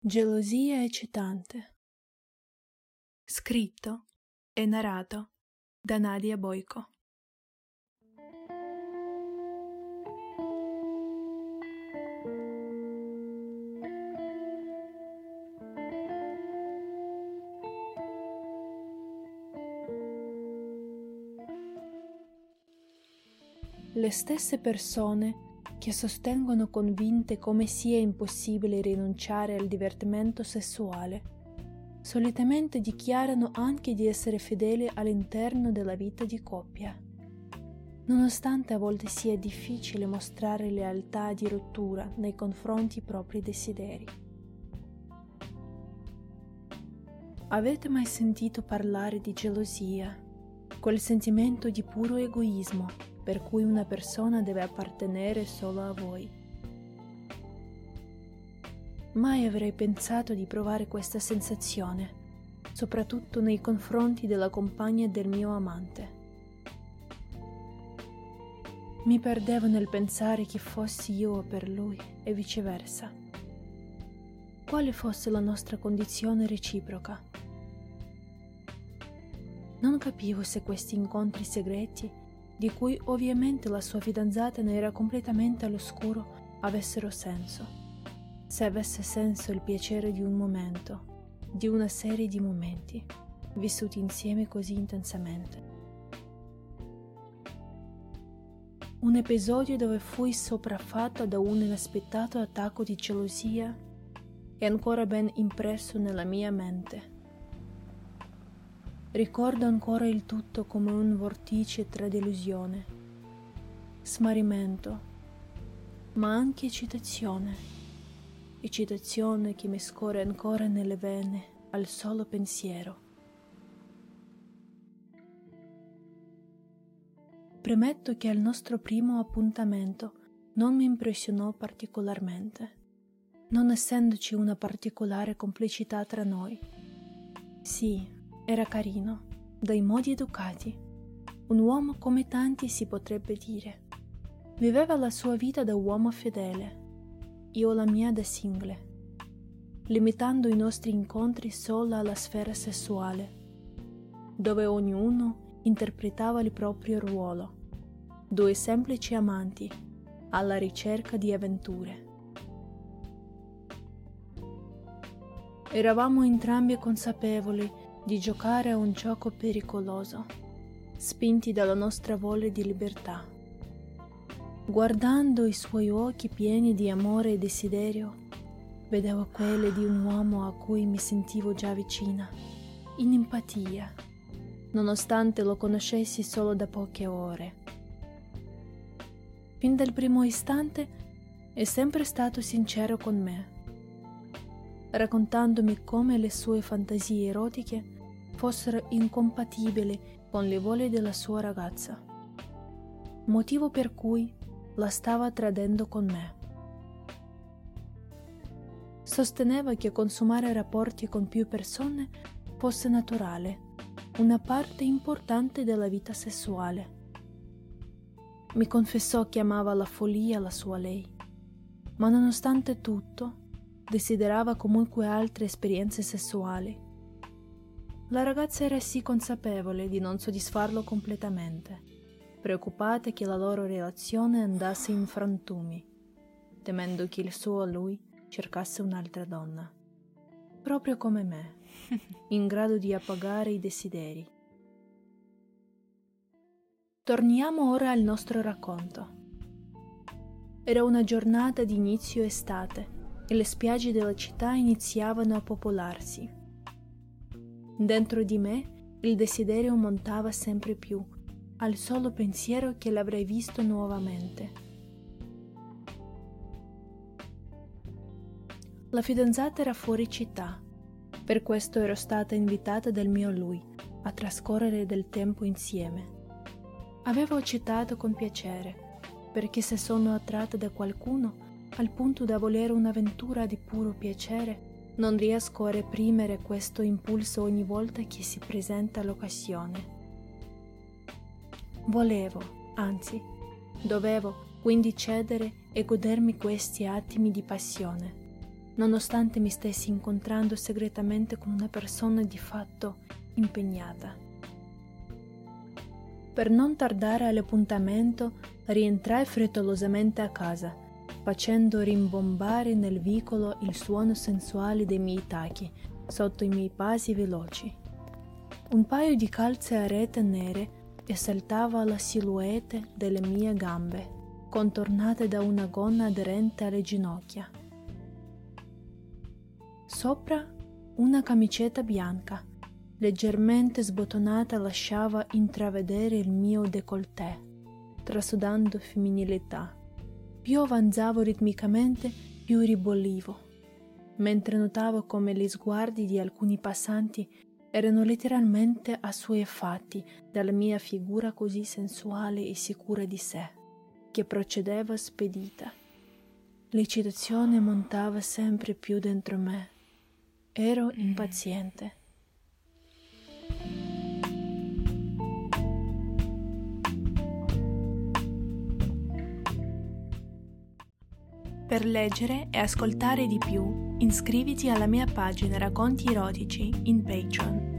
Gelosia 0.00 0.84
eccitante. 0.84 1.74
Scritto 3.24 4.04
e 4.52 4.64
narrato 4.64 5.32
da 5.80 5.98
Nadia 5.98 6.36
Boico. 6.36 6.92
Le 23.94 24.10
stesse 24.12 24.60
persone 24.60 25.47
che 25.88 25.94
sostengono 25.94 26.68
convinte 26.68 27.38
come 27.38 27.64
sia 27.64 27.96
impossibile 27.96 28.82
rinunciare 28.82 29.56
al 29.56 29.66
divertimento 29.66 30.42
sessuale. 30.42 31.22
Solitamente 32.02 32.82
dichiarano 32.82 33.52
anche 33.54 33.94
di 33.94 34.06
essere 34.06 34.38
fedeli 34.38 34.86
all'interno 34.92 35.72
della 35.72 35.94
vita 35.94 36.26
di 36.26 36.42
coppia. 36.42 36.94
Nonostante 38.04 38.74
a 38.74 38.78
volte 38.78 39.06
sia 39.06 39.38
difficile 39.38 40.04
mostrare 40.04 40.68
lealtà 40.68 41.32
di 41.32 41.48
rottura 41.48 42.06
nei 42.16 42.34
confronti 42.34 43.00
propri 43.00 43.40
desideri. 43.40 44.04
Avete 47.48 47.88
mai 47.88 48.04
sentito 48.04 48.60
parlare 48.60 49.22
di 49.22 49.32
gelosia, 49.32 50.14
quel 50.80 51.00
sentimento 51.00 51.70
di 51.70 51.82
puro 51.82 52.16
egoismo 52.16 53.07
per 53.28 53.42
cui 53.42 53.62
una 53.62 53.84
persona 53.84 54.40
deve 54.40 54.62
appartenere 54.62 55.44
solo 55.44 55.82
a 55.82 55.92
voi. 55.92 56.26
Mai 59.12 59.44
avrei 59.44 59.72
pensato 59.72 60.32
di 60.32 60.46
provare 60.46 60.86
questa 60.86 61.18
sensazione, 61.18 62.08
soprattutto 62.72 63.42
nei 63.42 63.60
confronti 63.60 64.26
della 64.26 64.48
compagna 64.48 65.06
del 65.08 65.28
mio 65.28 65.54
amante. 65.54 66.08
Mi 69.04 69.18
perdevo 69.18 69.66
nel 69.66 69.90
pensare 69.90 70.44
chi 70.44 70.58
fossi 70.58 71.12
io 71.12 71.42
per 71.42 71.68
lui 71.68 72.00
e 72.22 72.32
viceversa. 72.32 73.12
Quale 74.66 74.92
fosse 74.92 75.28
la 75.28 75.40
nostra 75.40 75.76
condizione 75.76 76.46
reciproca. 76.46 77.20
Non 79.80 79.98
capivo 79.98 80.42
se 80.42 80.62
questi 80.62 80.94
incontri 80.94 81.44
segreti 81.44 82.26
di 82.58 82.70
cui 82.72 83.00
ovviamente 83.04 83.68
la 83.68 83.80
sua 83.80 84.00
fidanzata 84.00 84.62
ne 84.62 84.74
era 84.74 84.90
completamente 84.90 85.64
all'oscuro, 85.64 86.58
avessero 86.60 87.08
senso. 87.08 87.64
Se 88.48 88.64
avesse 88.64 89.02
senso 89.02 89.52
il 89.52 89.60
piacere 89.60 90.10
di 90.10 90.22
un 90.22 90.32
momento, 90.32 91.36
di 91.52 91.68
una 91.68 91.86
serie 91.86 92.26
di 92.26 92.40
momenti, 92.40 93.04
vissuti 93.54 94.00
insieme 94.00 94.48
così 94.48 94.74
intensamente. 94.74 95.66
Un 99.00 99.14
episodio 99.14 99.76
dove 99.76 100.00
fui 100.00 100.32
sopraffatta 100.32 101.26
da 101.26 101.38
un 101.38 101.60
inaspettato 101.60 102.40
attacco 102.40 102.82
di 102.82 102.96
gelosia 102.96 103.72
è 104.58 104.66
ancora 104.66 105.06
ben 105.06 105.30
impresso 105.34 105.98
nella 105.98 106.24
mia 106.24 106.50
mente 106.50 107.17
Ricordo 109.10 109.64
ancora 109.64 110.06
il 110.06 110.26
tutto 110.26 110.66
come 110.66 110.92
un 110.92 111.16
vortice 111.16 111.88
tra 111.88 112.08
delusione, 112.08 112.84
smarrimento, 114.02 115.00
ma 116.12 116.34
anche 116.34 116.66
eccitazione, 116.66 117.54
eccitazione 118.60 119.54
che 119.54 119.66
mi 119.66 119.78
scorre 119.78 120.20
ancora 120.20 120.66
nelle 120.66 120.98
vene 120.98 121.42
al 121.70 121.86
solo 121.86 122.26
pensiero. 122.26 123.00
Premetto 127.62 128.14
che 128.18 128.28
al 128.28 128.38
nostro 128.38 128.78
primo 128.78 129.20
appuntamento 129.20 130.12
non 130.54 130.76
mi 130.76 130.84
impressionò 130.84 131.52
particolarmente, 131.52 132.70
non 133.48 133.70
essendoci 133.70 134.34
una 134.34 134.54
particolare 134.54 135.34
complicità 135.34 136.04
tra 136.04 136.24
noi. 136.24 136.58
Sì, 137.62 138.16
era 138.50 138.64
carino, 138.64 139.24
dai 139.60 139.82
modi 139.82 140.12
educati, 140.12 140.74
un 141.48 141.58
uomo 141.58 141.96
come 141.98 142.28
tanti 142.28 142.70
si 142.70 142.86
potrebbe 142.86 143.34
dire. 143.34 143.82
Viveva 144.56 144.96
la 144.96 145.10
sua 145.10 145.36
vita 145.36 145.64
da 145.64 145.74
uomo 145.74 146.10
fedele, 146.10 147.48
io 147.52 147.74
la 147.74 147.84
mia 147.84 148.10
da 148.10 148.22
single, 148.22 148.86
limitando 149.88 150.48
i 150.48 150.56
nostri 150.56 150.90
incontri 150.90 151.50
solo 151.50 151.94
alla 151.94 152.14
sfera 152.14 152.54
sessuale, 152.54 153.34
dove 154.34 154.64
ognuno 154.64 155.58
interpretava 155.64 156.40
il 156.40 156.50
proprio 156.50 157.00
ruolo, 157.00 157.52
due 158.26 158.54
semplici 158.54 159.14
amanti 159.14 159.70
alla 160.30 160.56
ricerca 160.56 161.18
di 161.18 161.34
avventure. 161.34 162.06
Eravamo 165.70 166.22
entrambi 166.22 166.78
consapevoli 166.78 167.70
di 168.08 168.18
giocare 168.18 168.70
a 168.70 168.76
un 168.78 168.92
gioco 168.92 169.28
pericoloso, 169.28 170.24
spinti 170.96 171.52
dalla 171.52 171.74
nostra 171.74 172.16
voglia 172.16 172.48
di 172.48 172.64
libertà. 172.64 173.22
Guardando 174.64 175.44
i 175.44 175.52
suoi 175.52 175.90
occhi 175.90 176.30
pieni 176.30 176.74
di 176.74 176.88
amore 176.88 177.32
e 177.32 177.38
desiderio, 177.38 178.14
vedevo 178.88 179.28
quelli 179.30 179.70
di 179.74 179.84
un 179.84 180.06
uomo 180.06 180.46
a 180.46 180.54
cui 180.54 180.86
mi 180.86 180.96
sentivo 180.96 181.52
già 181.52 181.74
vicina, 181.74 182.26
in 182.96 183.12
empatia, 183.12 183.92
nonostante 184.70 185.42
lo 185.42 185.56
conoscessi 185.56 186.22
solo 186.22 186.54
da 186.54 186.66
poche 186.66 187.06
ore. 187.06 187.54
Fin 189.58 189.76
dal 189.76 189.92
primo 189.92 190.24
istante 190.24 190.88
è 191.52 191.64
sempre 191.64 192.04
stato 192.04 192.40
sincero 192.40 192.96
con 192.96 193.22
me, 193.22 193.48
raccontandomi 194.92 195.84
come 195.84 196.16
le 196.16 196.30
sue 196.30 196.62
fantasie 196.62 197.28
erotiche 197.28 197.96
fossero 198.38 198.86
incompatibili 198.90 199.98
con 200.30 200.46
le 200.46 200.60
voglie 200.60 200.88
della 200.88 201.12
sua 201.12 201.40
ragazza, 201.40 202.00
motivo 203.24 203.68
per 203.68 203.94
cui 203.94 204.32
la 204.76 204.88
stava 204.90 205.32
tradendo 205.32 205.88
con 205.88 206.04
me. 206.04 206.36
Sosteneva 209.02 209.74
che 209.74 209.90
consumare 209.90 210.52
rapporti 210.52 211.08
con 211.08 211.26
più 211.26 211.48
persone 211.48 212.10
fosse 212.58 212.88
naturale, 212.88 213.74
una 214.18 214.38
parte 214.38 214.84
importante 214.84 215.64
della 215.64 215.88
vita 215.88 216.12
sessuale. 216.12 216.96
Mi 218.54 218.68
confessò 218.68 219.28
che 219.28 219.40
amava 219.40 219.74
la 219.74 219.84
follia 219.84 220.38
la 220.38 220.50
sua 220.50 220.78
lei, 220.78 221.04
ma 221.96 222.08
nonostante 222.08 222.80
tutto 222.80 223.46
desiderava 223.90 224.54
comunque 224.54 225.06
altre 225.06 225.46
esperienze 225.46 226.02
sessuali 226.02 226.86
la 228.10 228.22
ragazza 228.22 228.64
era 228.64 228.80
sì 228.80 229.02
consapevole 229.02 229.86
di 229.88 230.00
non 230.00 230.18
soddisfarlo 230.18 230.82
completamente, 230.82 231.82
preoccupata 232.40 233.10
che 233.10 233.26
la 233.26 233.36
loro 233.36 233.66
relazione 233.66 234.42
andasse 234.42 234.92
in 234.92 235.06
frantumi, 235.06 235.84
temendo 236.62 237.06
che 237.08 237.20
il 237.20 237.32
suo 237.32 237.66
lui 237.66 238.00
cercasse 238.28 238.80
un'altra 238.80 239.26
donna, 239.26 239.70
proprio 240.62 240.96
come 240.96 241.22
me, 241.22 241.56
in 242.28 242.46
grado 242.46 242.78
di 242.78 242.94
appagare 242.94 243.50
i 243.50 243.60
desideri. 243.60 244.26
Torniamo 247.02 247.70
ora 247.70 247.90
al 247.90 248.00
nostro 248.00 248.40
racconto. 248.40 249.16
Era 250.64 250.82
una 250.82 251.04
giornata 251.04 251.64
di 251.64 251.74
inizio 251.74 252.22
estate 252.22 252.96
e 253.26 253.34
le 253.34 253.44
spiagge 253.44 253.92
della 253.92 254.14
città 254.14 254.52
iniziavano 254.52 255.34
a 255.34 255.40
popolarsi 255.40 256.37
Dentro 257.80 258.24
di 258.24 258.38
me 258.38 258.96
il 259.02 259.14
desiderio 259.14 259.76
montava 259.76 260.32
sempre 260.32 260.74
più, 260.74 261.00
al 261.58 261.76
solo 261.76 262.10
pensiero 262.10 262.74
che 262.76 262.90
l'avrei 262.90 263.24
visto 263.24 263.62
nuovamente. 263.62 264.50
La 268.90 269.00
fidanzata 269.00 269.60
era 269.60 269.74
fuori 269.74 270.10
città, 270.10 270.60
per 271.24 271.44
questo 271.44 271.78
ero 271.78 271.94
stata 271.94 272.34
invitata 272.34 272.90
dal 272.90 273.06
mio 273.06 273.30
lui 273.30 273.62
a 274.02 274.10
trascorrere 274.10 274.84
del 274.84 275.08
tempo 275.08 275.44
insieme. 275.44 276.16
Avevo 277.04 277.36
accettato 277.36 277.96
con 277.96 278.12
piacere, 278.12 278.98
perché 279.32 279.60
se 279.60 279.76
sono 279.76 280.14
attratta 280.14 280.56
da 280.56 280.70
qualcuno 280.70 281.46
al 281.76 281.90
punto 281.90 282.24
da 282.24 282.38
volere 282.38 282.72
un'avventura 282.72 283.46
di 283.46 283.56
puro 283.56 283.94
piacere, 283.96 284.67
non 284.98 285.16
riesco 285.16 285.64
a 285.64 285.70
reprimere 285.70 286.38
questo 286.38 286.82
impulso 286.82 287.42
ogni 287.42 287.64
volta 287.64 288.02
che 288.02 288.22
si 288.22 288.38
presenta 288.38 289.02
l'occasione. 289.02 289.96
Volevo, 291.86 292.72
anzi, 292.74 293.20
dovevo 293.80 294.46
quindi 294.60 294.94
cedere 294.94 295.52
e 295.72 295.84
godermi 295.84 296.36
questi 296.36 296.84
attimi 296.84 297.30
di 297.30 297.42
passione, 297.42 298.12
nonostante 298.74 299.40
mi 299.40 299.50
stessi 299.50 299.90
incontrando 299.90 300.56
segretamente 300.56 301.38
con 301.38 301.52
una 301.52 301.68
persona 301.68 302.22
di 302.22 302.38
fatto 302.38 302.96
impegnata. 303.34 304.14
Per 306.34 306.50
non 306.50 306.76
tardare 306.76 307.26
all'appuntamento, 307.26 308.32
rientrai 308.66 309.24
frettolosamente 309.24 310.20
a 310.20 310.30
casa, 310.30 310.86
facendo 311.28 311.82
rimbombare 311.82 312.74
nel 312.74 313.00
vicolo 313.00 313.58
il 313.60 313.74
suono 313.74 314.14
sensuale 314.14 314.86
dei 314.86 314.98
miei 314.98 315.26
tacchi 315.26 315.70
sotto 316.06 316.42
i 316.42 316.48
miei 316.48 316.70
passi 316.74 317.12
veloci. 317.12 317.70
Un 318.70 318.86
paio 318.86 319.14
di 319.14 319.28
calze 319.28 319.76
a 319.76 319.86
rete 319.86 320.22
nere 320.22 320.70
esaltava 321.04 321.84
la 321.84 321.98
silhouette 321.98 322.92
delle 322.94 323.20
mie 323.20 323.52
gambe, 323.52 324.08
contornate 324.48 325.28
da 325.28 325.42
una 325.42 325.66
gonna 325.66 326.06
aderente 326.06 326.64
alle 326.64 326.80
ginocchia. 326.80 327.46
Sopra 329.84 330.42
una 330.94 331.22
camicetta 331.22 331.82
bianca, 331.82 332.42
leggermente 332.96 333.82
sbottonata, 333.82 334.56
lasciava 334.56 335.26
intravedere 335.32 336.16
il 336.16 336.30
mio 336.30 336.62
décolleté, 336.62 337.38
trasudando 338.02 338.78
femminilità. 338.78 339.77
Più 340.40 340.60
avanzavo 340.60 341.22
ritmicamente, 341.22 342.10
più 342.44 342.60
ribollivo, 342.60 343.38
mentre 344.16 344.56
notavo 344.56 345.04
come 345.04 345.34
gli 345.34 345.48
sguardi 345.48 346.06
di 346.06 346.18
alcuni 346.18 346.58
passanti 346.58 347.28
erano 347.70 348.02
letteralmente 348.02 348.96
assuefatti 348.98 350.04
dalla 350.30 350.52
mia 350.52 350.78
figura 350.78 351.32
così 351.32 351.64
sensuale 351.64 352.46
e 352.46 352.54
sicura 352.54 353.04
di 353.04 353.18
sé, 353.18 353.50
che 354.10 354.24
procedeva 354.24 354.96
spedita. 354.96 355.70
L'eccitazione 356.70 357.60
montava 357.60 358.20
sempre 358.20 358.74
più 358.74 358.98
dentro 358.98 359.36
me 359.36 359.76
Ero 360.60 360.90
impaziente. 360.96 361.97
Per 371.68 371.84
leggere 371.84 372.46
e 372.50 372.60
ascoltare 372.60 373.26
di 373.26 373.36
più, 373.36 373.96
iscriviti 373.98 374.70
alla 374.70 374.86
mia 374.86 375.04
pagina 375.04 375.58
Racconti 375.58 376.10
erotici 376.10 376.72
in 376.84 377.02
Patreon. 377.02 377.77